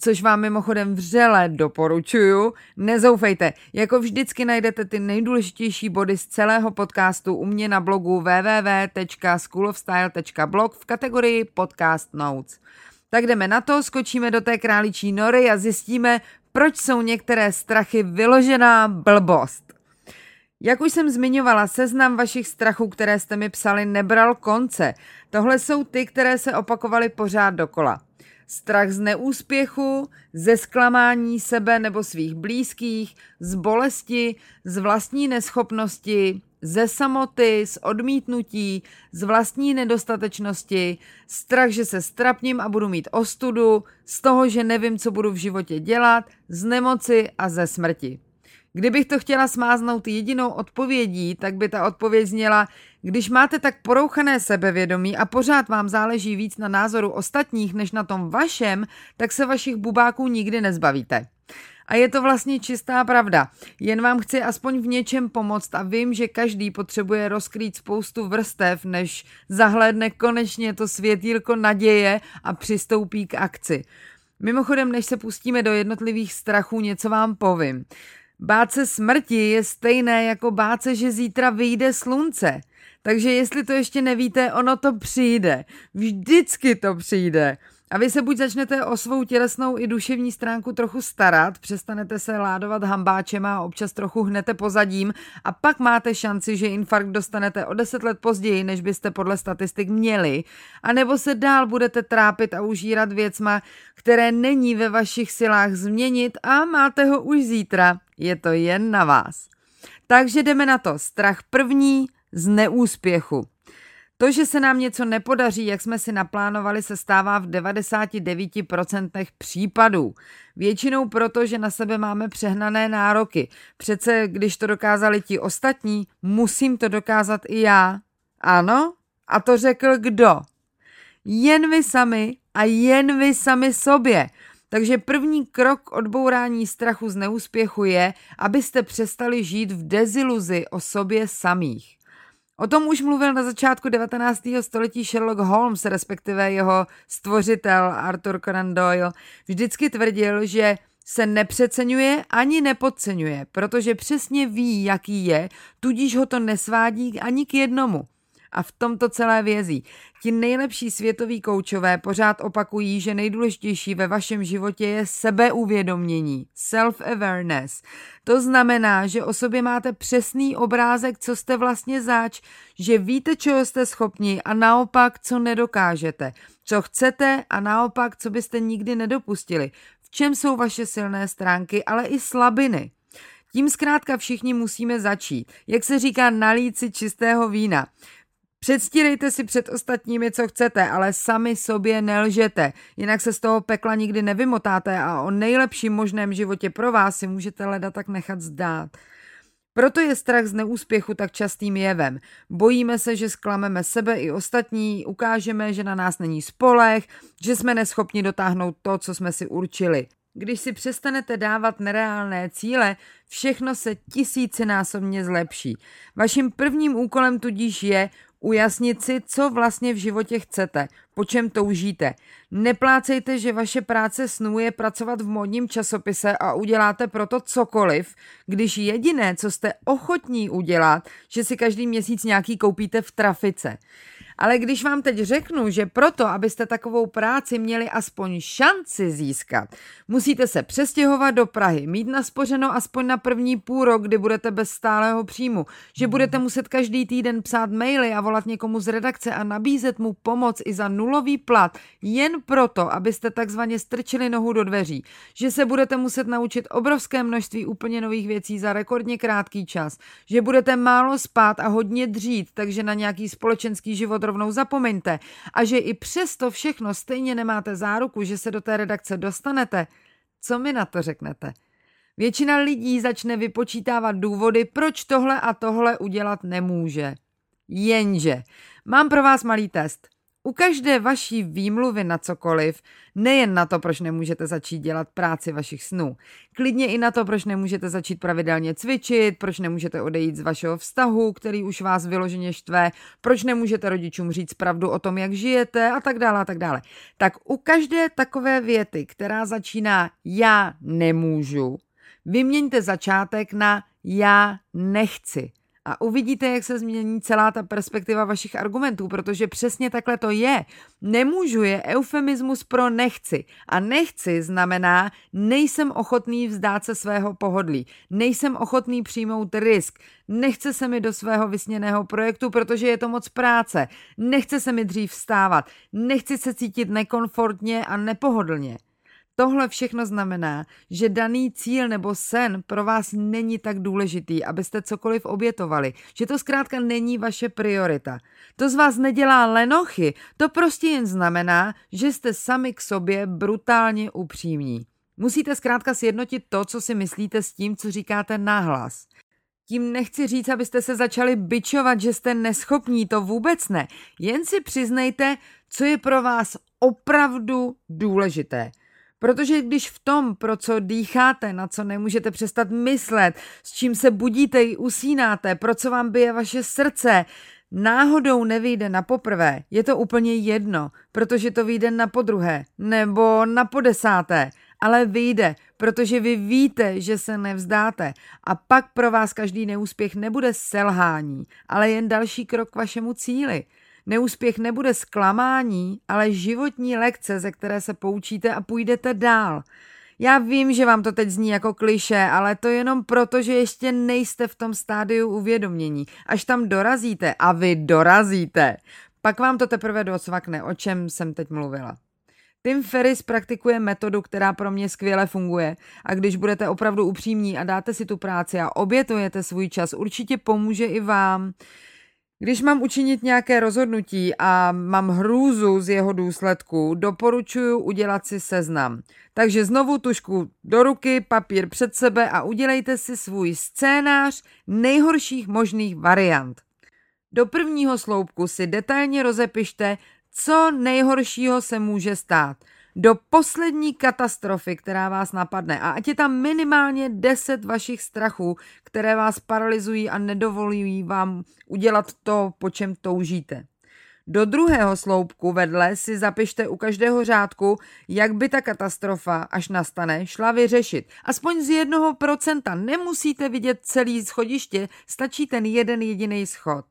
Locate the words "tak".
13.10-13.26, 51.34-51.54, 53.58-53.74, 59.16-59.32, 197.90-198.08, 201.14-201.32, 296.00-296.18, 296.44-296.58, 297.16-297.32, 333.58-333.82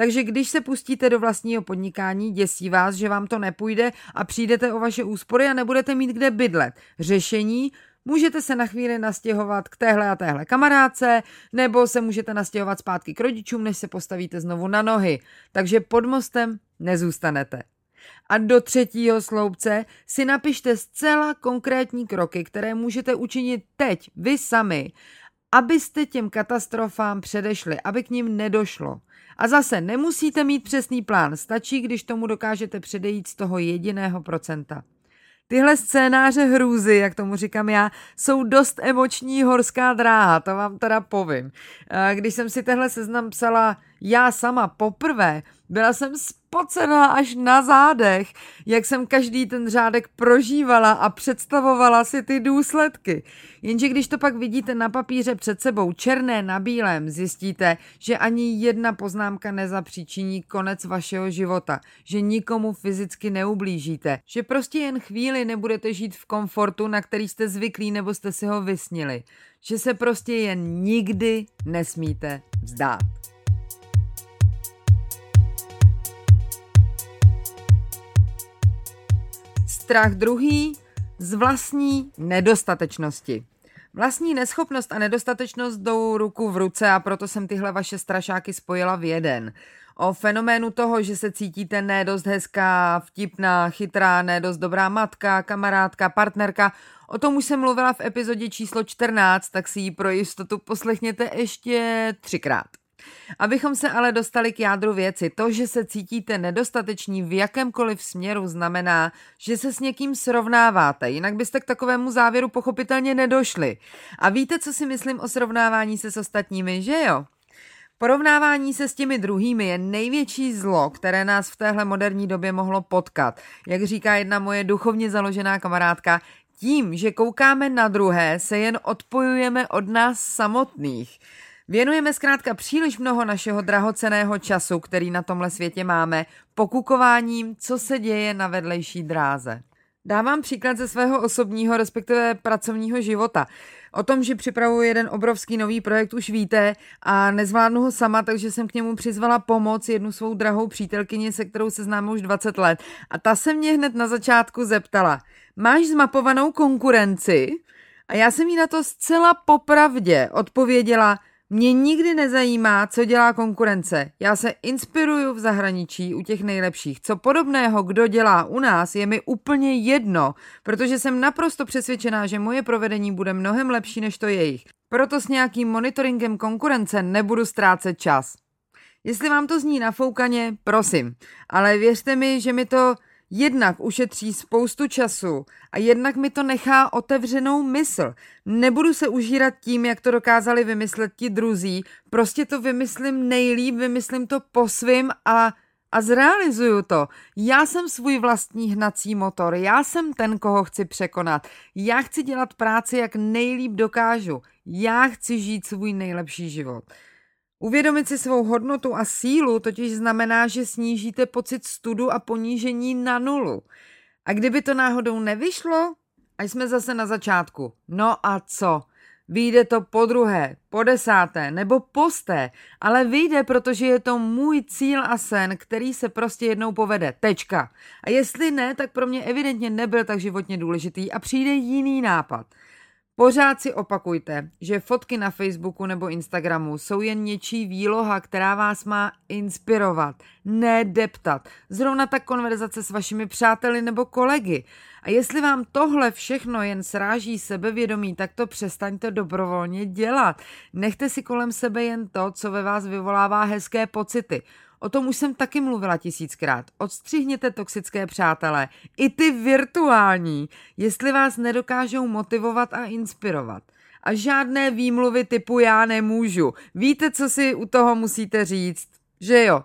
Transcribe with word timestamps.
Takže 0.00 0.22
když 0.24 0.48
se 0.48 0.60
pustíte 0.60 1.10
do 1.10 1.18
vlastního 1.18 1.62
podnikání, 1.62 2.32
děsí 2.32 2.70
vás, 2.70 2.94
že 2.94 3.08
vám 3.08 3.26
to 3.26 3.38
nepůjde 3.38 3.90
a 4.14 4.24
přijdete 4.24 4.72
o 4.72 4.78
vaše 4.78 5.04
úspory 5.04 5.46
a 5.46 5.54
nebudete 5.54 5.94
mít 5.94 6.10
kde 6.10 6.30
bydlet. 6.30 6.74
Řešení 6.98 7.72
Můžete 8.04 8.42
se 8.42 8.56
na 8.56 8.66
chvíli 8.66 8.98
nastěhovat 8.98 9.68
k 9.68 9.76
téhle 9.76 10.10
a 10.10 10.16
téhle 10.16 10.44
kamarádce, 10.44 11.22
nebo 11.52 11.86
se 11.86 12.00
můžete 12.00 12.34
nastěhovat 12.34 12.78
zpátky 12.78 13.14
k 13.14 13.20
rodičům, 13.20 13.64
než 13.64 13.78
se 13.78 13.88
postavíte 13.88 14.40
znovu 14.40 14.68
na 14.68 14.82
nohy. 14.82 15.20
Takže 15.52 15.80
pod 15.80 16.06
mostem 16.06 16.58
nezůstanete. 16.78 17.62
A 18.28 18.38
do 18.38 18.60
třetího 18.60 19.20
sloupce 19.20 19.84
si 20.06 20.24
napište 20.24 20.76
zcela 20.76 21.34
konkrétní 21.34 22.06
kroky, 22.06 22.44
které 22.44 22.74
můžete 22.74 23.14
učinit 23.14 23.64
teď, 23.76 24.10
vy 24.16 24.38
sami, 24.38 24.92
abyste 25.52 26.06
těm 26.06 26.30
katastrofám 26.30 27.20
předešli, 27.20 27.80
aby 27.80 28.02
k 28.02 28.10
ním 28.10 28.36
nedošlo. 28.36 29.00
A 29.36 29.48
zase 29.48 29.80
nemusíte 29.80 30.44
mít 30.44 30.64
přesný 30.64 31.02
plán, 31.02 31.36
stačí, 31.36 31.80
když 31.80 32.02
tomu 32.02 32.26
dokážete 32.26 32.80
předejít 32.80 33.28
z 33.28 33.34
toho 33.34 33.58
jediného 33.58 34.22
procenta. 34.22 34.82
Tyhle 35.48 35.76
scénáře 35.76 36.44
hrůzy, 36.44 36.96
jak 36.96 37.14
tomu 37.14 37.36
říkám 37.36 37.68
já, 37.68 37.90
jsou 38.16 38.44
dost 38.44 38.80
emoční 38.82 39.42
horská 39.42 39.92
dráha, 39.92 40.40
to 40.40 40.56
vám 40.56 40.78
teda 40.78 41.00
povím. 41.00 41.52
Když 42.14 42.34
jsem 42.34 42.50
si 42.50 42.62
tehle 42.62 42.90
seznam 42.90 43.30
psala 43.30 43.76
já 44.00 44.32
sama 44.32 44.68
poprvé, 44.68 45.42
byla 45.68 45.92
jsem 45.92 46.12
spocená 46.16 47.06
až 47.06 47.34
na 47.34 47.62
zádech, 47.62 48.32
jak 48.66 48.84
jsem 48.84 49.06
každý 49.06 49.46
ten 49.46 49.70
řádek 49.70 50.08
prožívala 50.16 50.92
a 50.92 51.10
představovala 51.10 52.04
si 52.04 52.22
ty 52.22 52.40
důsledky. 52.40 53.22
Jenže 53.62 53.88
když 53.88 54.08
to 54.08 54.18
pak 54.18 54.36
vidíte 54.36 54.74
na 54.74 54.88
papíře 54.88 55.34
před 55.34 55.60
sebou 55.60 55.92
černé 55.92 56.42
na 56.42 56.60
bílém, 56.60 57.10
zjistíte, 57.10 57.76
že 57.98 58.18
ani 58.18 58.60
jedna 58.60 58.92
poznámka 58.92 59.52
nezapříčiní 59.52 60.42
konec 60.42 60.84
vašeho 60.84 61.30
života, 61.30 61.80
že 62.04 62.20
nikomu 62.20 62.72
fyzicky 62.72 63.30
neublížíte, 63.30 64.18
že 64.26 64.42
prostě 64.42 64.78
jen 64.78 65.00
chvíli 65.00 65.44
nebudete 65.44 65.94
žít 65.94 66.16
v 66.16 66.24
komfortu, 66.24 66.88
na 66.88 67.02
který 67.02 67.28
jste 67.28 67.48
zvyklí 67.48 67.90
nebo 67.90 68.14
jste 68.14 68.32
si 68.32 68.46
ho 68.46 68.62
vysnili, 68.62 69.22
že 69.60 69.78
se 69.78 69.94
prostě 69.94 70.34
jen 70.34 70.82
nikdy 70.82 71.46
nesmíte 71.64 72.42
vzdát. 72.62 73.00
Strach 79.90 80.14
druhý 80.14 80.76
z 81.18 81.34
vlastní 81.34 82.12
nedostatečnosti. 82.18 83.44
Vlastní 83.94 84.34
neschopnost 84.34 84.92
a 84.92 84.98
nedostatečnost 84.98 85.80
jdou 85.80 86.16
ruku 86.16 86.50
v 86.50 86.56
ruce 86.56 86.90
a 86.90 87.00
proto 87.00 87.28
jsem 87.28 87.48
tyhle 87.48 87.72
vaše 87.72 87.98
strašáky 87.98 88.52
spojila 88.52 88.96
v 88.96 89.04
jeden. 89.04 89.52
O 89.96 90.12
fenoménu 90.12 90.70
toho, 90.70 91.02
že 91.02 91.16
se 91.16 91.32
cítíte 91.32 91.82
nedost 91.82 92.26
hezká, 92.26 93.00
vtipná, 93.00 93.70
chytrá, 93.70 94.22
nedost 94.22 94.58
dobrá 94.58 94.88
matka, 94.88 95.42
kamarádka, 95.42 96.08
partnerka, 96.08 96.72
o 97.08 97.18
tom 97.18 97.36
už 97.36 97.44
jsem 97.44 97.60
mluvila 97.60 97.92
v 97.92 98.00
epizodě 98.00 98.48
číslo 98.48 98.84
14, 98.84 99.48
tak 99.48 99.68
si 99.68 99.80
ji 99.80 99.90
pro 99.90 100.10
jistotu 100.10 100.58
poslechněte 100.58 101.30
ještě 101.34 102.14
třikrát. 102.20 102.79
Abychom 103.38 103.74
se 103.74 103.90
ale 103.90 104.12
dostali 104.12 104.52
k 104.52 104.60
jádru 104.60 104.92
věci, 104.92 105.30
to, 105.30 105.50
že 105.52 105.66
se 105.66 105.84
cítíte 105.84 106.38
nedostateční 106.38 107.22
v 107.22 107.32
jakémkoliv 107.32 108.02
směru, 108.02 108.46
znamená, 108.46 109.12
že 109.38 109.56
se 109.56 109.72
s 109.72 109.80
někým 109.80 110.14
srovnáváte, 110.14 111.10
jinak 111.10 111.34
byste 111.34 111.60
k 111.60 111.64
takovému 111.64 112.10
závěru 112.10 112.48
pochopitelně 112.48 113.14
nedošli. 113.14 113.76
A 114.18 114.28
víte, 114.28 114.58
co 114.58 114.72
si 114.72 114.86
myslím 114.86 115.20
o 115.20 115.28
srovnávání 115.28 115.98
se 115.98 116.10
s 116.10 116.16
ostatními, 116.16 116.82
že 116.82 117.02
jo? 117.06 117.24
Porovnávání 117.98 118.74
se 118.74 118.88
s 118.88 118.94
těmi 118.94 119.18
druhými 119.18 119.66
je 119.66 119.78
největší 119.78 120.54
zlo, 120.54 120.90
které 120.90 121.24
nás 121.24 121.50
v 121.50 121.56
téhle 121.56 121.84
moderní 121.84 122.26
době 122.26 122.52
mohlo 122.52 122.80
potkat. 122.80 123.40
Jak 123.68 123.84
říká 123.84 124.14
jedna 124.14 124.38
moje 124.38 124.64
duchovně 124.64 125.10
založená 125.10 125.58
kamarádka, 125.58 126.20
tím, 126.60 126.96
že 126.96 127.12
koukáme 127.12 127.68
na 127.68 127.88
druhé, 127.88 128.38
se 128.38 128.58
jen 128.58 128.78
odpojujeme 128.82 129.68
od 129.68 129.88
nás 129.88 130.20
samotných. 130.20 131.18
Věnujeme 131.70 132.12
zkrátka 132.12 132.54
příliš 132.54 132.98
mnoho 132.98 133.24
našeho 133.24 133.60
drahoceného 133.60 134.38
času, 134.38 134.80
který 134.80 135.10
na 135.10 135.22
tomhle 135.22 135.50
světě 135.50 135.84
máme, 135.84 136.26
pokukováním, 136.54 137.56
co 137.56 137.78
se 137.78 137.98
děje 137.98 138.34
na 138.34 138.48
vedlejší 138.48 139.02
dráze. 139.02 139.62
Dávám 140.04 140.42
příklad 140.42 140.76
ze 140.76 140.88
svého 140.88 141.22
osobního, 141.22 141.76
respektive 141.76 142.34
pracovního 142.34 143.00
života. 143.00 143.46
O 143.92 144.02
tom, 144.02 144.22
že 144.22 144.34
připravuji 144.34 144.88
jeden 144.88 145.08
obrovský 145.12 145.56
nový 145.56 145.80
projekt, 145.80 146.14
už 146.14 146.30
víte 146.30 146.74
a 147.02 147.30
nezvládnu 147.30 147.82
ho 147.82 147.92
sama, 147.92 148.22
takže 148.22 148.50
jsem 148.50 148.68
k 148.68 148.74
němu 148.74 148.96
přizvala 148.96 149.38
pomoc 149.38 149.88
jednu 149.88 150.12
svou 150.12 150.34
drahou 150.34 150.66
přítelkyni, 150.66 151.32
se 151.32 151.44
kterou 151.44 151.70
se 151.70 151.84
známe 151.84 152.10
už 152.10 152.22
20 152.22 152.58
let. 152.58 152.82
A 153.10 153.18
ta 153.18 153.36
se 153.36 153.54
mě 153.54 153.72
hned 153.72 153.94
na 153.94 154.08
začátku 154.08 154.64
zeptala, 154.64 155.18
máš 155.56 155.86
zmapovanou 155.86 156.52
konkurenci? 156.52 157.52
A 158.08 158.14
já 158.14 158.30
jsem 158.30 158.48
jí 158.48 158.56
na 158.56 158.66
to 158.66 158.84
zcela 158.84 159.34
popravdě 159.34 160.28
odpověděla, 160.32 161.18
mě 161.50 161.72
nikdy 161.72 162.14
nezajímá, 162.14 162.86
co 162.86 163.04
dělá 163.04 163.32
konkurence. 163.32 164.12
Já 164.20 164.36
se 164.36 164.54
inspiruju 164.62 165.34
v 165.34 165.38
zahraničí 165.38 166.14
u 166.14 166.22
těch 166.22 166.42
nejlepších. 166.42 167.00
Co 167.00 167.16
podobného, 167.16 167.82
kdo 167.82 168.06
dělá 168.06 168.44
u 168.44 168.60
nás, 168.60 168.94
je 168.94 169.06
mi 169.06 169.20
úplně 169.20 169.76
jedno, 169.76 170.34
protože 170.62 170.98
jsem 170.98 171.20
naprosto 171.20 171.64
přesvědčená, 171.64 172.26
že 172.26 172.38
moje 172.38 172.62
provedení 172.62 173.12
bude 173.12 173.32
mnohem 173.32 173.70
lepší 173.70 174.00
než 174.00 174.18
to 174.18 174.26
jejich. 174.26 174.64
Proto 174.88 175.20
s 175.20 175.28
nějakým 175.28 175.68
monitoringem 175.68 176.38
konkurence 176.38 177.02
nebudu 177.02 177.46
ztrácet 177.46 177.98
čas. 177.98 178.34
Jestli 179.04 179.28
vám 179.28 179.46
to 179.46 179.60
zní 179.60 179.78
nafoukaně, 179.78 180.56
prosím, 180.64 181.14
ale 181.48 181.78
věřte 181.78 182.16
mi, 182.16 182.40
že 182.40 182.52
mi 182.52 182.66
to 182.66 182.94
Jednak 183.32 183.80
ušetří 183.80 184.32
spoustu 184.32 184.88
času 184.88 185.46
a 185.72 185.78
jednak 185.78 186.16
mi 186.16 186.30
to 186.30 186.42
nechá 186.42 186.92
otevřenou 186.92 187.62
mysl. 187.62 188.14
Nebudu 188.46 188.94
se 188.94 189.08
užírat 189.08 189.54
tím, 189.60 189.84
jak 189.84 190.00
to 190.00 190.10
dokázali 190.10 190.64
vymyslet 190.64 191.12
ti 191.16 191.30
druzí, 191.30 191.82
prostě 192.10 192.46
to 192.46 192.60
vymyslím 192.60 193.28
nejlíp, 193.28 193.74
vymyslím 193.74 194.26
to 194.26 194.40
po 194.52 194.68
svým 194.68 195.10
a, 195.24 195.52
a 195.92 196.00
zrealizuju 196.00 196.82
to. 196.82 197.08
Já 197.36 197.66
jsem 197.66 197.88
svůj 197.88 198.18
vlastní 198.18 198.72
hnací 198.72 199.14
motor, 199.14 199.54
já 199.54 199.84
jsem 199.84 200.12
ten, 200.12 200.38
koho 200.38 200.64
chci 200.64 200.84
překonat. 200.84 201.48
Já 201.74 202.02
chci 202.02 202.22
dělat 202.22 202.54
práci, 202.54 202.96
jak 202.96 203.16
nejlíp 203.16 203.72
dokážu. 203.72 204.42
Já 204.66 205.08
chci 205.08 205.40
žít 205.40 205.66
svůj 205.66 205.92
nejlepší 205.92 206.50
život. 206.50 206.84
Uvědomit 207.62 208.08
si 208.08 208.18
svou 208.18 208.44
hodnotu 208.44 208.96
a 208.96 209.04
sílu 209.04 209.60
totiž 209.60 209.92
znamená, 209.92 210.46
že 210.48 210.66
snížíte 210.66 211.26
pocit 211.26 211.66
studu 211.66 212.12
a 212.12 212.18
ponížení 212.18 212.94
na 212.94 213.18
nulu. 213.18 213.62
A 214.24 214.32
kdyby 214.32 214.62
to 214.62 214.74
náhodou 214.74 215.20
nevyšlo, 215.20 215.94
A 216.38 216.42
jsme 216.42 216.68
zase 216.68 216.94
na 216.94 217.06
začátku. 217.06 217.72
No 217.88 218.26
a 218.26 218.40
co? 218.40 218.82
Vyjde 219.28 219.64
to 219.64 219.80
po 219.80 220.06
druhé, 220.06 220.56
po 220.70 220.82
desáté 220.82 221.50
nebo 221.50 221.80
posté, 221.80 222.50
ale 222.80 223.04
vyjde, 223.04 223.42
protože 223.42 223.86
je 223.86 224.00
to 224.00 224.18
můj 224.18 224.62
cíl 224.62 225.02
a 225.04 225.18
sen, 225.18 225.56
který 225.56 225.94
se 225.94 226.08
prostě 226.08 226.46
jednou 226.46 226.72
povede. 226.72 227.14
Tečka. 227.20 227.70
A 228.04 228.10
jestli 228.10 228.50
ne, 228.50 228.74
tak 228.74 228.92
pro 228.92 229.06
mě 229.06 229.24
evidentně 229.24 229.70
nebyl 229.70 230.04
tak 230.04 230.20
životně 230.20 230.58
důležitý 230.58 231.12
a 231.12 231.18
přijde 231.18 231.50
jiný 231.50 232.02
nápad. 232.02 232.46
Pořád 233.20 233.60
si 233.60 233.74
opakujte, 233.74 234.50
že 234.60 234.80
fotky 234.80 235.16
na 235.16 235.30
Facebooku 235.30 235.86
nebo 235.86 236.08
Instagramu 236.08 236.78
jsou 236.78 237.00
jen 237.00 237.24
něčí 237.24 237.66
výloha, 237.66 238.20
která 238.20 238.54
vás 238.54 238.84
má 238.84 239.12
inspirovat, 239.28 240.16
ne 240.44 240.84
deptat. 240.84 241.48
Zrovna 241.68 242.06
tak 242.06 242.24
konverzace 242.24 242.82
s 242.82 242.90
vašimi 242.90 243.26
přáteli 243.26 243.82
nebo 243.82 244.04
kolegy. 244.04 244.64
A 245.02 245.10
jestli 245.10 245.40
vám 245.40 245.64
tohle 245.72 246.10
všechno 246.10 246.62
jen 246.62 246.82
sráží 246.82 247.38
sebevědomí, 247.38 248.14
tak 248.14 248.30
to 248.34 248.46
přestaňte 248.46 249.10
dobrovolně 249.10 249.86
dělat. 249.86 250.42
Nechte 250.72 251.08
si 251.08 251.22
kolem 251.22 251.52
sebe 251.52 251.84
jen 251.84 252.08
to, 252.08 252.30
co 252.30 252.50
ve 252.50 252.62
vás 252.62 252.86
vyvolává 252.86 253.44
hezké 253.44 253.86
pocity. 253.86 254.42
O 254.80 254.88
tom 254.88 255.08
už 255.08 255.16
jsem 255.16 255.34
taky 255.34 255.60
mluvila 255.60 255.96
tisíckrát. 255.96 256.66
Odstřihněte 256.78 257.50
toxické 257.50 258.06
přátelé, 258.06 258.68
i 258.96 259.10
ty 259.10 259.30
virtuální, 259.30 260.48
jestli 260.76 261.12
vás 261.12 261.36
nedokážou 261.36 262.06
motivovat 262.06 262.74
a 262.74 262.84
inspirovat. 262.84 263.62
A 264.02 264.14
žádné 264.14 264.70
výmluvy 264.70 265.24
typu 265.24 265.58
já 265.58 265.86
nemůžu. 265.86 266.54
Víte, 266.74 267.10
co 267.10 267.30
si 267.30 267.54
u 267.54 267.66
toho 267.66 267.94
musíte 267.94 268.44
říct? 268.44 268.88
Že 269.20 269.44
jo? 269.44 269.64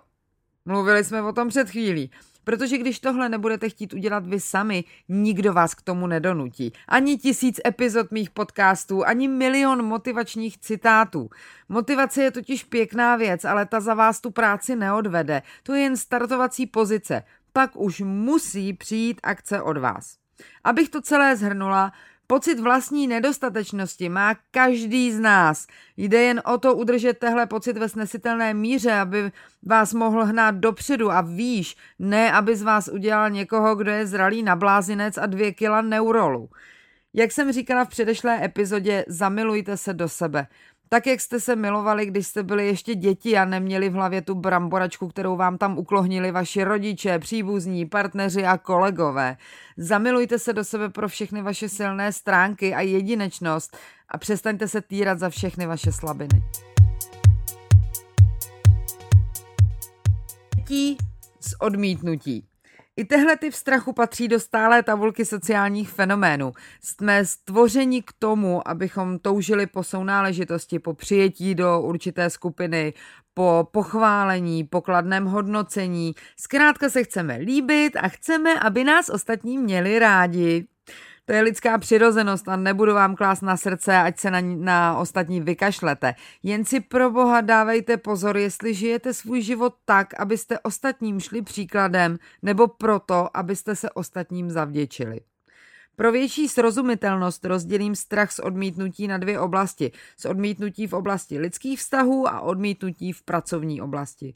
Mluvili 0.64 1.04
jsme 1.04 1.22
o 1.22 1.32
tom 1.32 1.48
před 1.48 1.70
chvílí. 1.70 2.10
Protože 2.46 2.78
když 2.78 3.00
tohle 3.00 3.28
nebudete 3.28 3.68
chtít 3.68 3.94
udělat 3.94 4.26
vy 4.26 4.40
sami, 4.40 4.84
nikdo 5.08 5.52
vás 5.52 5.74
k 5.74 5.82
tomu 5.82 6.06
nedonutí. 6.06 6.72
Ani 6.88 7.18
tisíc 7.18 7.60
epizod 7.66 8.10
mých 8.10 8.30
podcastů, 8.30 9.06
ani 9.06 9.28
milion 9.28 9.82
motivačních 9.84 10.58
citátů. 10.58 11.30
Motivace 11.68 12.22
je 12.22 12.30
totiž 12.30 12.64
pěkná 12.64 13.16
věc, 13.16 13.44
ale 13.44 13.66
ta 13.66 13.80
za 13.80 13.94
vás 13.94 14.20
tu 14.20 14.30
práci 14.30 14.76
neodvede. 14.76 15.42
To 15.62 15.74
je 15.74 15.82
jen 15.82 15.96
startovací 15.96 16.66
pozice. 16.66 17.22
Pak 17.52 17.76
už 17.76 18.00
musí 18.00 18.72
přijít 18.72 19.20
akce 19.22 19.62
od 19.62 19.76
vás. 19.76 20.16
Abych 20.64 20.88
to 20.88 21.00
celé 21.00 21.36
zhrnula, 21.36 21.92
Pocit 22.26 22.60
vlastní 22.60 23.06
nedostatečnosti 23.06 24.08
má 24.08 24.34
každý 24.50 25.12
z 25.12 25.20
nás. 25.20 25.66
Jde 25.96 26.22
jen 26.22 26.42
o 26.44 26.58
to 26.58 26.74
udržet 26.74 27.18
tehle 27.18 27.46
pocit 27.46 27.76
ve 27.76 27.88
snesitelné 27.88 28.54
míře, 28.54 28.92
aby 28.92 29.32
vás 29.62 29.94
mohl 29.94 30.24
hnát 30.24 30.54
dopředu 30.54 31.10
a 31.10 31.20
výš, 31.20 31.76
ne 31.98 32.32
aby 32.32 32.56
z 32.56 32.62
vás 32.62 32.88
udělal 32.88 33.30
někoho, 33.30 33.76
kdo 33.76 33.90
je 33.90 34.06
zralý 34.06 34.42
na 34.42 34.56
blázinec 34.56 35.18
a 35.18 35.26
dvě 35.26 35.52
kila 35.52 35.82
neurolu. 35.82 36.48
Jak 37.14 37.32
jsem 37.32 37.52
říkala 37.52 37.84
v 37.84 37.88
předešlé 37.88 38.44
epizodě, 38.44 39.04
zamilujte 39.08 39.76
se 39.76 39.94
do 39.94 40.08
sebe. 40.08 40.46
Tak, 40.88 41.06
jak 41.06 41.20
jste 41.20 41.40
se 41.40 41.56
milovali, 41.56 42.06
když 42.06 42.26
jste 42.26 42.42
byli 42.42 42.66
ještě 42.66 42.94
děti 42.94 43.38
a 43.38 43.44
neměli 43.44 43.88
v 43.88 43.92
hlavě 43.92 44.22
tu 44.22 44.34
bramboračku, 44.34 45.08
kterou 45.08 45.36
vám 45.36 45.58
tam 45.58 45.78
uklohnili 45.78 46.30
vaši 46.30 46.64
rodiče, 46.64 47.18
příbuzní, 47.18 47.86
partneři 47.86 48.44
a 48.44 48.58
kolegové. 48.58 49.36
Zamilujte 49.76 50.38
se 50.38 50.52
do 50.52 50.64
sebe 50.64 50.88
pro 50.88 51.08
všechny 51.08 51.42
vaše 51.42 51.68
silné 51.68 52.12
stránky 52.12 52.74
a 52.74 52.80
jedinečnost 52.80 53.76
a 54.08 54.18
přestaňte 54.18 54.68
se 54.68 54.80
týrat 54.80 55.18
za 55.18 55.30
všechny 55.30 55.66
vaše 55.66 55.92
slabiny. 55.92 56.42
z 61.40 61.54
odmítnutí. 61.60 62.44
I 62.96 63.04
tehle 63.04 63.36
ty 63.36 63.50
v 63.50 63.56
strachu 63.56 63.92
patří 63.92 64.28
do 64.28 64.40
stálé 64.40 64.82
tabulky 64.82 65.24
sociálních 65.24 65.90
fenoménů. 65.90 66.52
Jsme 66.80 67.24
stvořeni 67.24 68.02
k 68.02 68.12
tomu, 68.18 68.68
abychom 68.68 69.18
toužili 69.18 69.66
po 69.66 69.82
sounáležitosti, 69.82 70.78
po 70.78 70.94
přijetí 70.94 71.54
do 71.54 71.80
určité 71.80 72.30
skupiny, 72.30 72.94
po 73.34 73.68
pochválení, 73.70 74.64
pokladném 74.64 75.24
hodnocení. 75.24 76.14
Zkrátka 76.36 76.90
se 76.90 77.04
chceme 77.04 77.36
líbit 77.36 77.96
a 77.96 78.08
chceme, 78.08 78.60
aby 78.60 78.84
nás 78.84 79.08
ostatní 79.08 79.58
měli 79.58 79.98
rádi. 79.98 80.66
To 81.26 81.32
je 81.32 81.42
lidská 81.42 81.78
přirozenost 81.78 82.48
a 82.48 82.56
nebudu 82.56 82.94
vám 82.94 83.16
klást 83.16 83.40
na 83.40 83.56
srdce, 83.56 83.96
ať 83.96 84.18
se 84.18 84.30
na, 84.30 84.40
na 84.40 84.98
ostatní 84.98 85.40
vykašlete. 85.40 86.14
Jen 86.42 86.64
si 86.64 86.80
pro 86.80 87.10
boha 87.10 87.40
dávejte 87.40 87.96
pozor, 87.96 88.36
jestli 88.36 88.74
žijete 88.74 89.14
svůj 89.14 89.42
život 89.42 89.74
tak, 89.84 90.20
abyste 90.20 90.58
ostatním 90.58 91.20
šli 91.20 91.42
příkladem, 91.42 92.18
nebo 92.42 92.68
proto, 92.68 93.36
abyste 93.36 93.76
se 93.76 93.90
ostatním 93.90 94.50
zavděčili. 94.50 95.20
Pro 95.96 96.12
větší 96.12 96.48
srozumitelnost 96.48 97.44
rozdělím 97.44 97.94
strach 97.94 98.32
z 98.32 98.38
odmítnutí 98.38 99.08
na 99.08 99.18
dvě 99.18 99.40
oblasti. 99.40 99.92
Z 100.16 100.24
odmítnutí 100.24 100.86
v 100.86 100.92
oblasti 100.92 101.38
lidských 101.38 101.78
vztahů 101.78 102.28
a 102.28 102.40
odmítnutí 102.40 103.12
v 103.12 103.22
pracovní 103.22 103.80
oblasti. 103.80 104.34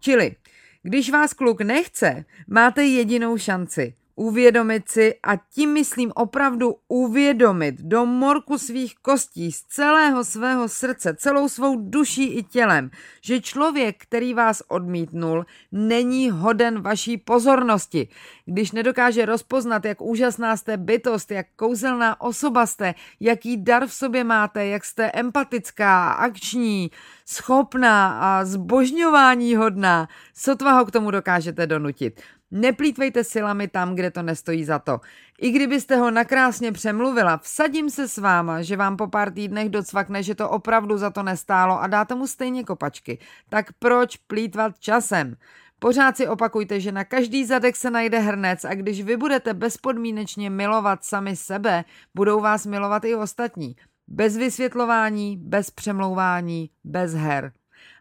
Čili, 0.00 0.36
když 0.82 1.10
vás 1.10 1.32
kluk 1.32 1.60
nechce, 1.60 2.24
máte 2.48 2.84
jedinou 2.84 3.38
šanci 3.38 3.94
uvědomit 4.20 4.88
si 4.88 5.14
a 5.22 5.36
tím 5.36 5.72
myslím 5.72 6.12
opravdu 6.14 6.74
uvědomit 6.88 7.74
do 7.80 8.06
morku 8.06 8.58
svých 8.58 8.94
kostí, 9.02 9.52
z 9.52 9.62
celého 9.62 10.24
svého 10.24 10.68
srdce, 10.68 11.14
celou 11.14 11.48
svou 11.48 11.76
duší 11.90 12.24
i 12.24 12.42
tělem, 12.42 12.90
že 13.24 13.40
člověk, 13.40 13.96
který 13.98 14.34
vás 14.34 14.62
odmítnul, 14.68 15.46
není 15.72 16.30
hoden 16.30 16.82
vaší 16.82 17.16
pozornosti. 17.16 18.08
Když 18.44 18.72
nedokáže 18.72 19.26
rozpoznat, 19.26 19.84
jak 19.84 20.00
úžasná 20.00 20.56
jste 20.56 20.76
bytost, 20.76 21.30
jak 21.30 21.46
kouzelná 21.56 22.20
osoba 22.20 22.66
jste, 22.66 22.94
jaký 23.20 23.56
dar 23.56 23.86
v 23.86 23.94
sobě 23.94 24.24
máte, 24.24 24.66
jak 24.66 24.84
jste 24.84 25.10
empatická, 25.10 26.12
akční, 26.12 26.90
schopná 27.26 28.20
a 28.20 28.44
zbožňování 28.44 29.56
hodná, 29.56 30.08
sotva 30.34 30.72
ho 30.72 30.84
k 30.84 30.90
tomu 30.90 31.10
dokážete 31.10 31.66
donutit. 31.66 32.20
Neplýtvejte 32.50 33.24
silami 33.24 33.68
tam, 33.68 33.94
kde 33.94 34.10
to 34.10 34.22
nestojí 34.22 34.64
za 34.64 34.78
to. 34.78 35.00
I 35.40 35.50
kdybyste 35.50 35.96
ho 35.96 36.10
nakrásně 36.10 36.72
přemluvila, 36.72 37.36
vsadím 37.36 37.90
se 37.90 38.08
s 38.08 38.18
váma, 38.18 38.62
že 38.62 38.76
vám 38.76 38.96
po 38.96 39.06
pár 39.06 39.32
týdnech 39.32 39.68
docvakne, 39.68 40.22
že 40.22 40.34
to 40.34 40.50
opravdu 40.50 40.98
za 40.98 41.10
to 41.10 41.22
nestálo 41.22 41.80
a 41.82 41.86
dáte 41.86 42.14
mu 42.14 42.26
stejně 42.26 42.64
kopačky. 42.64 43.18
Tak 43.48 43.72
proč 43.78 44.16
plítvat 44.16 44.78
časem? 44.78 45.36
Pořád 45.78 46.16
si 46.16 46.28
opakujte, 46.28 46.80
že 46.80 46.92
na 46.92 47.04
každý 47.04 47.44
zadek 47.44 47.76
se 47.76 47.90
najde 47.90 48.18
hrnec 48.18 48.64
a 48.64 48.74
když 48.74 49.02
vy 49.02 49.16
budete 49.16 49.54
bezpodmínečně 49.54 50.50
milovat 50.50 51.04
sami 51.04 51.36
sebe, 51.36 51.84
budou 52.14 52.40
vás 52.40 52.66
milovat 52.66 53.04
i 53.04 53.14
ostatní. 53.14 53.76
Bez 54.08 54.36
vysvětlování, 54.36 55.36
bez 55.36 55.70
přemlouvání, 55.70 56.70
bez 56.84 57.14
her. 57.14 57.52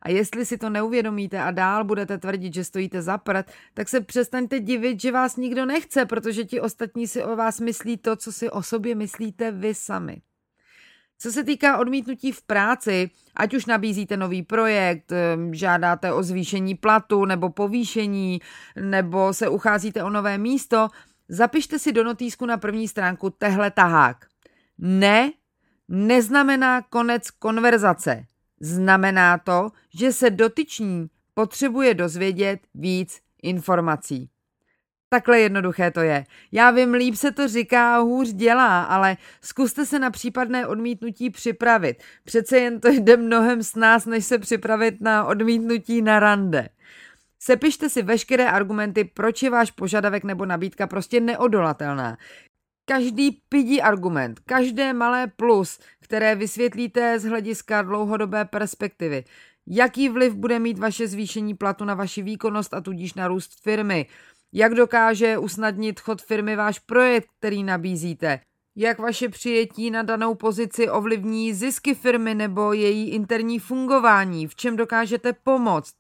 A 0.02 0.10
jestli 0.10 0.46
si 0.46 0.58
to 0.58 0.70
neuvědomíte 0.70 1.40
a 1.40 1.52
dál 1.52 1.84
budete 1.84 2.18
tvrdit, 2.18 2.54
že 2.54 2.64
stojíte 2.64 3.02
za 3.02 3.18
prd, 3.18 3.52
tak 3.74 3.90
se 3.90 4.02
přestaňte 4.02 4.60
divit, 4.60 5.02
že 5.02 5.12
vás 5.12 5.36
nikdo 5.36 5.66
nechce, 5.66 6.06
protože 6.06 6.44
ti 6.44 6.62
ostatní 6.62 7.08
si 7.08 7.24
o 7.24 7.36
vás 7.36 7.60
myslí 7.60 7.98
to, 7.98 8.16
co 8.16 8.32
si 8.32 8.50
o 8.50 8.64
sobě 8.64 8.96
myslíte 8.96 9.52
vy 9.52 9.74
sami. 9.74 10.22
Co 11.22 11.32
se 11.32 11.44
týká 11.44 11.78
odmítnutí 11.78 12.32
v 12.32 12.42
práci, 12.42 13.10
ať 13.36 13.54
už 13.54 13.66
nabízíte 13.66 14.18
nový 14.18 14.44
projekt, 14.44 15.12
žádáte 15.52 16.14
o 16.14 16.24
zvýšení 16.24 16.76
platu 16.76 17.26
nebo 17.26 17.50
povýšení, 17.50 18.42
nebo 18.82 19.34
se 19.34 19.50
ucházíte 19.50 20.04
o 20.04 20.10
nové 20.10 20.38
místo, 20.38 20.88
zapište 21.30 21.80
si 21.80 21.92
do 21.92 22.04
notýsku 22.04 22.46
na 22.46 22.58
první 22.58 22.88
stránku 22.88 23.30
tehle 23.30 23.72
tahák. 23.72 24.26
Ne 24.78 25.32
neznamená 25.90 26.82
konec 26.82 27.32
konverzace. 27.32 28.26
Znamená 28.60 29.38
to, 29.38 29.70
že 29.94 30.14
se 30.14 30.30
dotyční 30.30 31.08
potřebuje 31.34 31.94
dozvědět 31.94 32.60
víc 32.76 33.20
informací. 33.42 34.30
Takhle 35.10 35.40
jednoduché 35.40 35.92
to 35.92 36.00
je. 36.00 36.26
Já 36.52 36.72
vím, 36.72 36.94
líp 36.94 37.16
se 37.16 37.32
to 37.32 37.48
říká 37.48 37.96
a 37.96 38.00
hůř 38.00 38.34
dělá, 38.34 38.84
ale 38.84 39.18
zkuste 39.42 39.86
se 39.86 40.00
na 40.00 40.12
případné 40.12 40.68
odmítnutí 40.68 41.30
připravit. 41.30 42.04
Přece 42.24 42.60
jen 42.60 42.80
to 42.80 42.88
jde 42.90 43.18
mnohem 43.18 43.64
s 43.64 43.76
nás, 43.76 44.06
než 44.06 44.26
se 44.26 44.38
připravit 44.38 45.02
na 45.02 45.26
odmítnutí 45.26 46.02
na 46.02 46.20
rande. 46.20 46.70
Sepište 47.40 47.90
si 47.90 48.02
veškeré 48.02 48.50
argumenty, 48.50 49.04
proč 49.04 49.44
je 49.44 49.50
váš 49.50 49.72
požadavek 49.72 50.24
nebo 50.24 50.46
nabídka 50.46 50.88
prostě 50.88 51.20
neodolatelná. 51.20 52.18
Každý 52.90 53.32
pidí 53.50 53.82
argument, 53.82 54.40
každé 54.46 54.94
malé 54.94 55.28
plus, 55.28 55.80
které 56.00 56.36
vysvětlíte 56.36 57.20
z 57.20 57.24
hlediska 57.24 57.82
dlouhodobé 57.82 58.46
perspektivy. 58.46 59.24
Jaký 59.68 60.10
vliv 60.10 60.34
bude 60.34 60.60
mít 60.60 60.80
vaše 60.80 61.08
zvýšení 61.08 61.54
platu 61.54 61.86
na 61.86 61.94
vaši 61.94 62.22
výkonnost 62.22 62.74
a 62.74 62.82
tudíž 62.82 63.14
na 63.14 63.28
růst 63.28 63.64
firmy? 63.64 64.06
Jak 64.54 64.74
dokáže 64.74 65.38
usnadnit 65.38 66.00
chod 66.00 66.22
firmy 66.22 66.56
váš 66.56 66.80
projekt, 66.80 67.28
který 67.40 67.64
nabízíte? 67.64 68.40
Jak 68.76 69.00
vaše 69.00 69.30
přijetí 69.30 69.92
na 69.92 70.04
danou 70.04 70.36
pozici 70.36 70.90
ovlivní 70.90 71.54
zisky 71.54 71.96
firmy 71.96 72.36
nebo 72.36 72.74
její 72.74 73.10
interní 73.10 73.60
fungování? 73.60 74.48
V 74.48 74.56
čem 74.56 74.76
dokážete 74.76 75.34
pomoct? 75.34 75.96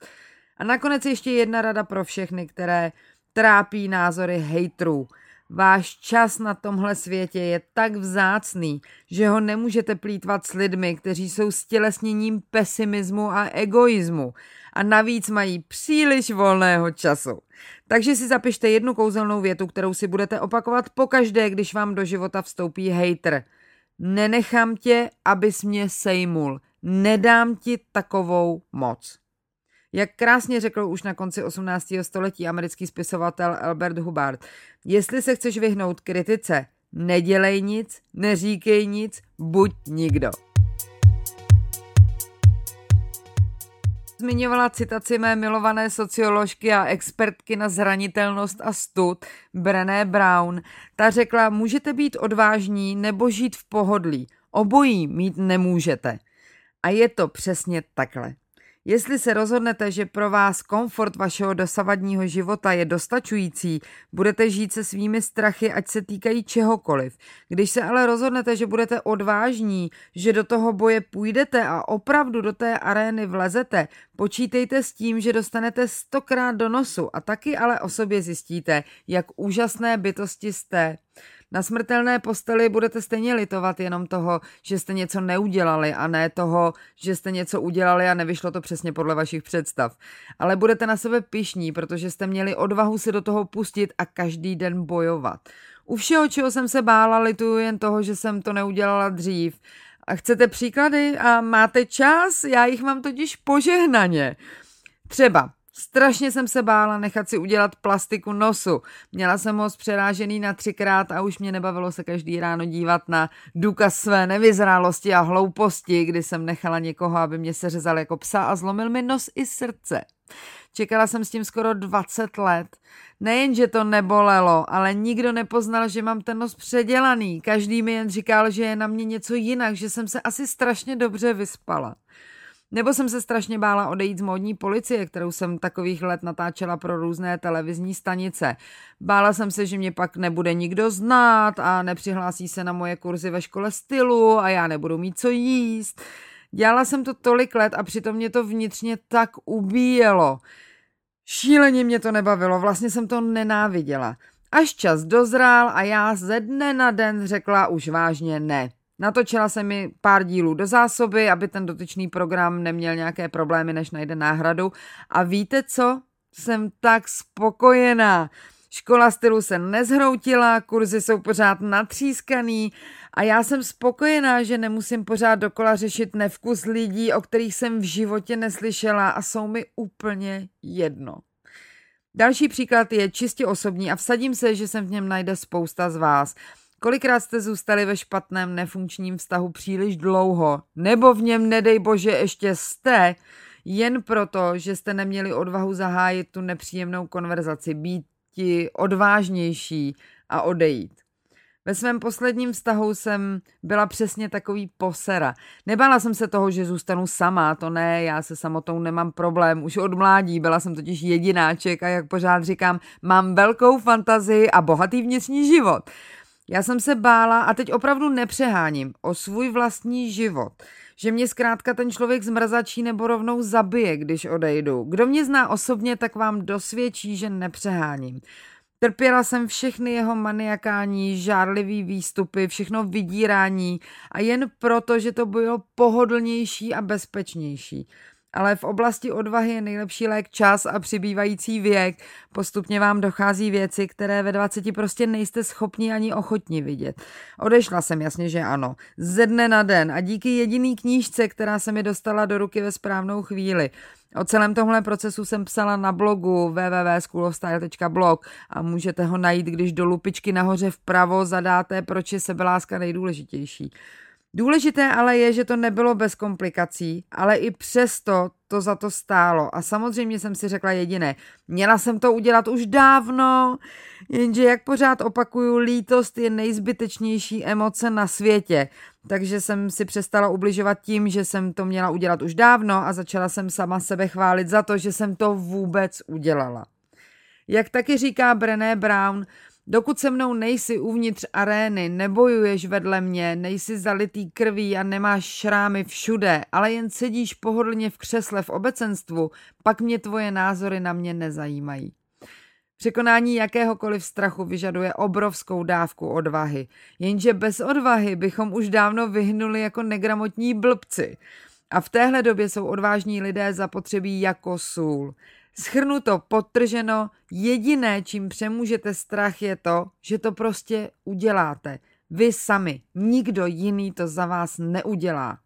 A 0.57 0.63
nakonec 0.63 1.05
ještě 1.05 1.31
jedna 1.31 1.61
rada 1.61 1.83
pro 1.83 2.03
všechny, 2.03 2.47
které 2.47 2.91
trápí 3.33 3.87
názory 3.87 4.37
hejtrů. 4.37 5.07
Váš 5.49 5.89
čas 5.89 6.39
na 6.39 6.53
tomhle 6.53 6.95
světě 6.95 7.39
je 7.39 7.61
tak 7.73 7.95
vzácný, 7.95 8.81
že 9.11 9.29
ho 9.29 9.39
nemůžete 9.39 9.95
plítvat 9.95 10.45
s 10.45 10.53
lidmi, 10.53 10.95
kteří 10.95 11.29
jsou 11.29 11.51
stělesněním 11.51 12.41
pesimismu 12.49 13.31
a 13.31 13.49
egoismu 13.53 14.33
a 14.73 14.83
navíc 14.83 15.29
mají 15.29 15.59
příliš 15.59 16.31
volného 16.31 16.91
času. 16.91 17.39
Takže 17.87 18.15
si 18.15 18.27
zapište 18.27 18.69
jednu 18.69 18.93
kouzelnou 18.93 19.41
větu, 19.41 19.67
kterou 19.67 19.93
si 19.93 20.07
budete 20.07 20.39
opakovat 20.39 20.89
pokaždé, 20.89 21.49
když 21.49 21.73
vám 21.73 21.95
do 21.95 22.05
života 22.05 22.41
vstoupí 22.41 22.89
hater. 22.89 23.43
Nenechám 23.99 24.75
tě, 24.75 25.09
abys 25.25 25.63
mě 25.63 25.89
sejmul. 25.89 26.61
Nedám 26.83 27.55
ti 27.55 27.79
takovou 27.91 28.61
moc. 28.71 29.19
Jak 29.93 30.09
krásně 30.15 30.59
řekl 30.59 30.85
už 30.85 31.03
na 31.03 31.13
konci 31.13 31.43
18. 31.43 31.87
století 32.01 32.47
americký 32.47 32.87
spisovatel 32.87 33.57
Albert 33.61 33.97
Hubbard, 33.97 34.45
jestli 34.85 35.21
se 35.21 35.35
chceš 35.35 35.57
vyhnout 35.57 35.99
kritice, 36.01 36.65
nedělej 36.93 37.61
nic, 37.61 38.01
neříkej 38.13 38.87
nic, 38.87 39.21
buď 39.37 39.71
nikdo. 39.87 40.31
Zmiňovala 44.19 44.69
citaci 44.69 45.17
mé 45.17 45.35
milované 45.35 45.89
socioložky 45.89 46.73
a 46.73 46.85
expertky 46.85 47.55
na 47.55 47.69
zranitelnost 47.69 48.61
a 48.61 48.73
stud 48.73 49.25
Brené 49.53 50.05
Brown. 50.05 50.61
Ta 50.95 51.09
řekla, 51.09 51.49
můžete 51.49 51.93
být 51.93 52.15
odvážní 52.15 52.95
nebo 52.95 53.29
žít 53.29 53.55
v 53.55 53.63
pohodlí. 53.69 54.27
Obojí 54.51 55.07
mít 55.07 55.37
nemůžete. 55.37 56.19
A 56.83 56.89
je 56.89 57.09
to 57.09 57.27
přesně 57.27 57.83
takhle. 57.93 58.35
Jestli 58.85 59.19
se 59.19 59.33
rozhodnete, 59.33 59.91
že 59.91 60.05
pro 60.05 60.29
vás 60.29 60.61
komfort 60.61 61.15
vašeho 61.15 61.53
dosavadního 61.53 62.27
života 62.27 62.73
je 62.73 62.85
dostačující, 62.85 63.79
budete 64.13 64.49
žít 64.49 64.73
se 64.73 64.83
svými 64.83 65.21
strachy, 65.21 65.73
ať 65.73 65.87
se 65.87 66.01
týkají 66.01 66.43
čehokoliv. 66.43 67.17
Když 67.49 67.71
se 67.71 67.83
ale 67.83 68.05
rozhodnete, 68.05 68.55
že 68.55 68.67
budete 68.67 69.01
odvážní, 69.01 69.89
že 70.15 70.33
do 70.33 70.43
toho 70.43 70.73
boje 70.73 71.01
půjdete 71.01 71.67
a 71.67 71.87
opravdu 71.87 72.41
do 72.41 72.53
té 72.53 72.79
arény 72.79 73.25
vlezete, 73.25 73.87
počítejte 74.15 74.83
s 74.83 74.93
tím, 74.93 75.19
že 75.19 75.33
dostanete 75.33 75.87
stokrát 75.87 76.55
do 76.55 76.69
nosu 76.69 77.15
a 77.15 77.21
taky 77.21 77.57
ale 77.57 77.79
o 77.79 77.89
sobě 77.89 78.21
zjistíte, 78.21 78.83
jak 79.07 79.25
úžasné 79.35 79.97
bytosti 79.97 80.53
jste. 80.53 80.97
Na 81.51 81.63
smrtelné 81.63 82.19
posteli 82.19 82.69
budete 82.69 83.01
stejně 83.01 83.33
litovat 83.33 83.79
jenom 83.79 84.07
toho, 84.07 84.41
že 84.61 84.79
jste 84.79 84.93
něco 84.93 85.21
neudělali 85.21 85.93
a 85.93 86.07
ne 86.07 86.29
toho, 86.29 86.73
že 86.95 87.15
jste 87.15 87.31
něco 87.31 87.61
udělali 87.61 88.09
a 88.09 88.13
nevyšlo 88.13 88.51
to 88.51 88.61
přesně 88.61 88.93
podle 88.93 89.15
vašich 89.15 89.43
představ. 89.43 89.97
Ale 90.39 90.55
budete 90.55 90.87
na 90.87 90.97
sebe 90.97 91.21
pišní, 91.21 91.71
protože 91.71 92.11
jste 92.11 92.27
měli 92.27 92.55
odvahu 92.55 92.97
se 92.97 93.11
do 93.11 93.21
toho 93.21 93.45
pustit 93.45 93.93
a 93.97 94.05
každý 94.05 94.55
den 94.55 94.85
bojovat. 94.85 95.39
U 95.85 95.95
všeho, 95.95 96.27
čeho 96.27 96.51
jsem 96.51 96.67
se 96.67 96.81
bála, 96.81 97.19
lituju 97.19 97.57
jen 97.57 97.79
toho, 97.79 98.01
že 98.03 98.15
jsem 98.15 98.41
to 98.41 98.53
neudělala 98.53 99.09
dřív. 99.09 99.59
A 100.07 100.15
chcete 100.15 100.47
příklady 100.47 101.17
a 101.17 101.41
máte 101.41 101.85
čas? 101.85 102.43
Já 102.43 102.65
jich 102.65 102.81
mám 102.81 103.01
totiž 103.01 103.35
požehnaně. 103.35 104.35
Třeba 105.07 105.49
Strašně 105.79 106.31
jsem 106.31 106.47
se 106.47 106.63
bála 106.63 106.97
nechat 106.97 107.29
si 107.29 107.37
udělat 107.37 107.75
plastiku 107.75 108.33
nosu. 108.33 108.81
Měla 109.11 109.37
jsem 109.37 109.57
ho 109.57 109.67
přerážený 109.77 110.39
na 110.39 110.53
třikrát 110.53 111.11
a 111.11 111.21
už 111.21 111.39
mě 111.39 111.51
nebavilo 111.51 111.91
se 111.91 112.03
každý 112.03 112.39
ráno 112.39 112.65
dívat 112.65 113.01
na 113.09 113.29
důkaz 113.55 113.95
své 113.95 114.27
nevyzrálosti 114.27 115.13
a 115.13 115.21
hlouposti, 115.21 116.05
kdy 116.05 116.23
jsem 116.23 116.45
nechala 116.45 116.79
někoho, 116.79 117.17
aby 117.17 117.37
mě 117.37 117.53
seřezal 117.53 117.99
jako 117.99 118.17
psa 118.17 118.43
a 118.43 118.55
zlomil 118.55 118.89
mi 118.89 119.01
nos 119.01 119.29
i 119.35 119.45
srdce. 119.45 120.05
Čekala 120.73 121.07
jsem 121.07 121.25
s 121.25 121.29
tím 121.29 121.45
skoro 121.45 121.73
20 121.73 122.37
let. 122.37 122.77
Nejen, 123.19 123.55
že 123.55 123.67
to 123.67 123.83
nebolelo, 123.83 124.73
ale 124.73 124.93
nikdo 124.93 125.31
nepoznal, 125.31 125.89
že 125.89 126.01
mám 126.01 126.21
ten 126.21 126.39
nos 126.39 126.55
předělaný. 126.55 127.41
Každý 127.41 127.81
mi 127.81 127.91
jen 127.91 128.09
říkal, 128.09 128.51
že 128.51 128.63
je 128.63 128.75
na 128.75 128.87
mě 128.87 129.05
něco 129.05 129.35
jinak, 129.35 129.75
že 129.75 129.89
jsem 129.89 130.07
se 130.07 130.21
asi 130.21 130.47
strašně 130.47 130.95
dobře 130.95 131.33
vyspala. 131.33 131.95
Nebo 132.71 132.93
jsem 132.93 133.09
se 133.09 133.21
strašně 133.21 133.59
bála 133.59 133.87
odejít 133.87 134.17
z 134.17 134.21
módní 134.21 134.53
policie, 134.53 135.05
kterou 135.05 135.31
jsem 135.31 135.59
takových 135.59 136.01
let 136.01 136.23
natáčela 136.23 136.77
pro 136.77 136.97
různé 136.97 137.37
televizní 137.37 137.93
stanice. 137.93 138.55
Bála 139.01 139.33
jsem 139.33 139.51
se, 139.51 139.65
že 139.65 139.77
mě 139.77 139.91
pak 139.91 140.17
nebude 140.17 140.53
nikdo 140.53 140.91
znát 140.91 141.59
a 141.59 141.83
nepřihlásí 141.83 142.47
se 142.47 142.63
na 142.63 142.73
moje 142.73 142.95
kurzy 142.95 143.29
ve 143.29 143.41
škole 143.41 143.71
stylu 143.71 144.39
a 144.39 144.49
já 144.49 144.67
nebudu 144.67 144.97
mít 144.97 145.19
co 145.19 145.29
jíst. 145.29 146.01
Dělala 146.51 146.85
jsem 146.85 147.03
to 147.03 147.13
tolik 147.13 147.55
let 147.55 147.73
a 147.73 147.83
přitom 147.83 148.15
mě 148.15 148.29
to 148.29 148.43
vnitřně 148.43 148.97
tak 149.07 149.29
ubíjelo. 149.45 150.39
Šíleně 151.25 151.83
mě 151.83 151.99
to 151.99 152.11
nebavilo, 152.11 152.59
vlastně 152.59 152.89
jsem 152.89 153.07
to 153.07 153.21
nenáviděla. 153.21 154.17
Až 154.51 154.73
čas 154.73 155.03
dozrál 155.03 155.69
a 155.73 155.81
já 155.81 156.15
ze 156.15 156.39
dne 156.39 156.73
na 156.73 156.91
den 156.91 157.27
řekla 157.27 157.67
už 157.67 157.87
vážně 157.87 158.39
ne. 158.39 158.69
Natočila 158.99 159.49
se 159.49 159.63
mi 159.63 159.91
pár 160.01 160.23
dílů 160.23 160.53
do 160.53 160.67
zásoby, 160.67 161.29
aby 161.29 161.47
ten 161.47 161.65
dotyčný 161.65 162.07
program 162.07 162.63
neměl 162.63 162.95
nějaké 162.95 163.29
problémy, 163.29 163.73
než 163.73 163.91
najde 163.91 164.15
náhradu. 164.15 164.71
A 165.09 165.23
víte 165.23 165.63
co? 165.63 166.01
Jsem 166.33 166.71
tak 166.79 167.07
spokojená. 167.07 168.29
Škola 168.69 169.11
stylu 169.11 169.41
se 169.41 169.59
nezhroutila, 169.59 170.61
kurzy 170.61 171.01
jsou 171.01 171.19
pořád 171.19 171.61
natřískaný 171.61 172.73
a 173.13 173.23
já 173.23 173.43
jsem 173.43 173.63
spokojená, 173.63 174.43
že 174.43 174.57
nemusím 174.57 175.05
pořád 175.05 175.35
dokola 175.35 175.75
řešit 175.75 176.15
nevkus 176.15 176.65
lidí, 176.65 177.13
o 177.13 177.21
kterých 177.21 177.55
jsem 177.55 177.79
v 177.79 177.83
životě 177.83 178.37
neslyšela 178.37 179.09
a 179.09 179.21
jsou 179.21 179.47
mi 179.47 179.65
úplně 179.75 180.49
jedno. 180.61 181.17
Další 182.15 182.47
příklad 182.47 182.93
je 182.93 183.11
čistě 183.11 183.45
osobní 183.45 183.91
a 183.91 183.95
vsadím 183.95 184.35
se, 184.35 184.55
že 184.55 184.67
jsem 184.67 184.87
v 184.87 184.91
něm 184.91 185.07
najde 185.07 185.35
spousta 185.35 185.89
z 185.89 185.95
vás. 185.95 186.35
Kolikrát 186.79 187.19
jste 187.19 187.41
zůstali 187.41 187.85
ve 187.85 187.97
špatném 187.97 188.55
nefunkčním 188.55 189.17
vztahu 189.17 189.49
příliš 189.49 189.97
dlouho, 189.97 190.61
nebo 190.75 191.13
v 191.13 191.21
něm, 191.21 191.49
nedej 191.49 191.79
bože, 191.79 192.11
ještě 192.11 192.55
jste, 192.55 193.15
jen 193.65 194.03
proto, 194.03 194.57
že 194.57 194.75
jste 194.75 194.93
neměli 194.93 195.33
odvahu 195.33 195.73
zahájit 195.73 196.27
tu 196.31 196.41
nepříjemnou 196.41 197.07
konverzaci, 197.07 197.73
být 197.73 198.05
ti 198.31 198.69
odvážnější 198.73 199.95
a 200.29 200.41
odejít. 200.41 201.01
Ve 201.65 201.75
svém 201.75 201.99
posledním 201.99 202.51
vztahu 202.51 202.95
jsem 202.95 203.41
byla 203.63 203.85
přesně 203.85 204.29
takový 204.29 204.71
posera. 204.77 205.33
Nebála 205.65 205.99
jsem 205.99 206.13
se 206.13 206.27
toho, 206.27 206.51
že 206.51 206.65
zůstanu 206.65 207.07
sama, 207.07 207.55
to 207.55 207.69
ne, 207.69 208.03
já 208.03 208.21
se 208.21 208.35
samotou 208.35 208.79
nemám 208.79 209.11
problém. 209.11 209.63
Už 209.63 209.77
od 209.77 209.93
mládí 209.93 210.39
byla 210.39 210.59
jsem 210.59 210.75
totiž 210.75 211.01
jedináček 211.01 211.83
a 211.83 211.87
jak 211.87 212.07
pořád 212.07 212.43
říkám, 212.43 212.79
mám 213.01 213.35
velkou 213.35 213.79
fantazii 213.79 214.51
a 214.51 214.61
bohatý 214.61 215.01
vnitřní 215.01 215.47
život. 215.47 215.89
Já 216.51 216.63
jsem 216.63 216.79
se 216.79 216.95
bála, 216.95 217.41
a 217.41 217.53
teď 217.53 217.73
opravdu 217.73 218.09
nepřeháním, 218.09 218.93
o 219.01 219.15
svůj 219.15 219.49
vlastní 219.49 220.11
život. 220.11 220.53
Že 220.95 221.11
mě 221.11 221.27
zkrátka 221.27 221.73
ten 221.73 221.91
člověk 221.91 222.23
zmrzačí 222.23 222.83
nebo 222.83 223.07
rovnou 223.07 223.41
zabije, 223.41 223.97
když 223.97 224.25
odejdu. 224.25 224.83
Kdo 224.83 225.07
mě 225.07 225.25
zná 225.25 225.47
osobně, 225.47 225.95
tak 225.97 226.15
vám 226.15 226.45
dosvědčí, 226.45 227.17
že 227.17 227.29
nepřeháním. 227.29 228.21
Trpěla 228.79 229.23
jsem 229.23 229.47
všechny 229.47 229.91
jeho 229.91 230.15
maniakální, 230.15 231.17
žárlivý 231.17 231.83
výstupy, 231.83 232.47
všechno 232.47 232.83
vydírání 232.83 233.79
a 234.11 234.19
jen 234.19 234.51
proto, 234.59 234.99
že 234.99 235.11
to 235.11 235.25
bylo 235.25 235.63
pohodlnější 235.75 236.73
a 236.73 236.81
bezpečnější. 236.81 237.87
Ale 238.33 238.55
v 238.55 238.63
oblasti 238.63 239.11
odvahy 239.11 239.49
je 239.49 239.61
nejlepší 239.61 240.07
lék 240.07 240.29
čas 240.29 240.65
a 240.65 240.79
přibývající 240.79 241.59
věk. 241.59 241.97
Postupně 242.33 242.79
vám 242.79 243.01
dochází 243.01 243.51
věci, 243.51 243.87
které 243.87 244.23
ve 244.23 244.31
20 244.31 244.73
prostě 244.75 245.07
nejste 245.07 245.43
schopni 245.43 245.93
ani 245.93 246.13
ochotni 246.13 246.61
vidět. 246.61 247.01
Odešla 247.39 247.81
jsem, 247.81 248.01
jasně, 248.01 248.29
že 248.29 248.39
ano. 248.39 248.75
Ze 248.97 249.27
dne 249.27 249.47
na 249.47 249.63
den 249.63 249.91
a 249.91 250.01
díky 250.01 250.29
jediný 250.29 250.75
knížce, 250.75 251.27
která 251.27 251.59
se 251.59 251.71
mi 251.71 251.83
dostala 251.83 252.25
do 252.25 252.37
ruky 252.37 252.61
ve 252.61 252.71
správnou 252.71 253.21
chvíli. 253.21 253.69
O 254.15 254.23
celém 254.23 254.53
tomhle 254.53 254.81
procesu 254.81 255.25
jsem 255.25 255.45
psala 255.45 255.77
na 255.77 255.91
blogu 255.91 256.49
www.schoolofstyle.blog 256.49 258.27
a 258.49 258.61
můžete 258.61 259.05
ho 259.05 259.17
najít, 259.17 259.45
když 259.45 259.73
do 259.73 259.85
lupičky 259.85 260.31
nahoře 260.31 260.71
vpravo 260.71 261.25
zadáte, 261.25 261.81
proč 261.81 262.13
je 262.13 262.19
sebeláska 262.19 262.77
nejdůležitější. 262.77 263.71
Důležité 264.33 264.91
ale 264.91 265.17
je, 265.17 265.33
že 265.33 265.45
to 265.45 265.55
nebylo 265.55 265.95
bez 265.95 266.15
komplikací, 266.15 267.05
ale 267.11 267.35
i 267.35 267.51
přesto 267.51 268.29
to 268.47 268.61
za 268.61 268.75
to 268.75 268.91
stálo. 268.91 269.55
A 269.55 269.61
samozřejmě 269.61 270.19
jsem 270.19 270.35
si 270.35 270.47
řekla 270.47 270.71
jediné, 270.71 271.15
měla 271.47 271.77
jsem 271.77 271.99
to 271.99 272.13
udělat 272.13 272.47
už 272.47 272.65
dávno, 272.65 273.57
jenže 274.09 274.43
jak 274.43 274.63
pořád 274.63 275.01
opakuju, 275.01 275.57
lítost 275.57 276.17
je 276.17 276.29
nejzbytečnější 276.29 277.45
emoce 277.45 277.89
na 277.89 278.07
světě. 278.07 278.69
Takže 279.07 279.41
jsem 279.41 279.69
si 279.69 279.85
přestala 279.85 280.27
ubližovat 280.27 280.81
tím, 280.81 281.09
že 281.09 281.25
jsem 281.25 281.53
to 281.53 281.65
měla 281.65 281.89
udělat 281.89 282.21
už 282.21 282.35
dávno 282.35 282.75
a 282.75 282.93
začala 282.93 283.29
jsem 283.29 283.49
sama 283.49 283.79
sebe 283.79 284.07
chválit 284.07 284.47
za 284.47 284.63
to, 284.63 284.77
že 284.77 284.93
jsem 284.93 285.15
to 285.15 285.35
vůbec 285.35 286.01
udělala. 286.07 286.65
Jak 287.47 287.69
taky 287.69 287.97
říká 287.97 288.35
Brené 288.35 288.75
Brown, 288.75 289.25
Dokud 289.71 289.99
se 289.99 290.11
mnou 290.11 290.33
nejsi 290.33 290.79
uvnitř 290.79 291.25
arény, 291.33 291.89
nebojuješ 291.89 292.65
vedle 292.65 293.01
mě, 293.01 293.35
nejsi 293.35 293.79
zalitý 293.79 294.31
krví 294.31 294.77
a 294.77 294.83
nemáš 294.83 295.25
šrámy 295.25 295.83
všude, 295.83 296.45
ale 296.51 296.71
jen 296.71 296.89
sedíš 296.89 297.33
pohodlně 297.33 297.89
v 297.89 297.97
křesle 297.97 298.41
v 298.41 298.49
obecenstvu, 298.49 299.31
pak 299.63 299.81
mě 299.81 299.99
tvoje 299.99 300.31
názory 300.31 300.79
na 300.79 300.93
mě 300.93 301.13
nezajímají. 301.13 301.93
Překonání 302.77 303.35
jakéhokoliv 303.35 304.03
strachu 304.03 304.45
vyžaduje 304.45 304.93
obrovskou 304.93 305.63
dávku 305.63 306.07
odvahy, 306.07 306.67
jenže 306.99 307.33
bez 307.33 307.59
odvahy 307.59 308.15
bychom 308.15 308.53
už 308.53 308.69
dávno 308.69 309.07
vyhnuli 309.07 309.61
jako 309.61 309.83
negramotní 309.83 310.53
blbci. 310.53 311.17
A 311.71 311.81
v 311.81 311.89
téhle 311.89 312.23
době 312.23 312.49
jsou 312.49 312.65
odvážní 312.65 313.21
lidé 313.21 313.53
zapotřebí 313.53 314.21
jako 314.21 314.57
sůl. 314.57 315.13
Schrnuto, 315.59 316.21
podtrženo, 316.27 317.09
jediné, 317.31 318.01
čím 318.01 318.29
přemůžete 318.29 318.93
strach, 318.93 319.41
je 319.41 319.55
to, 319.55 319.85
že 320.01 320.17
to 320.17 320.31
prostě 320.31 320.91
uděláte. 321.05 321.79
Vy 322.09 322.33
sami, 322.33 322.81
nikdo 322.95 323.45
jiný 323.45 323.91
to 323.91 324.07
za 324.07 324.25
vás 324.25 324.57
neudělá. 324.57 325.39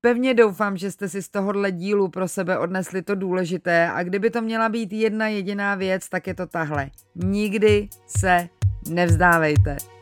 Pevně 0.00 0.34
doufám, 0.34 0.76
že 0.76 0.90
jste 0.90 1.08
si 1.08 1.22
z 1.22 1.28
tohohle 1.28 1.72
dílu 1.72 2.08
pro 2.08 2.28
sebe 2.28 2.58
odnesli 2.58 3.02
to 3.02 3.14
důležité 3.14 3.90
a 3.90 4.02
kdyby 4.02 4.30
to 4.30 4.42
měla 4.42 4.68
být 4.68 4.92
jedna 4.92 5.28
jediná 5.28 5.74
věc, 5.74 6.08
tak 6.08 6.26
je 6.26 6.34
to 6.34 6.46
tahle. 6.46 6.90
Nikdy 7.14 7.88
se 8.06 8.48
nevzdávejte. 8.88 9.95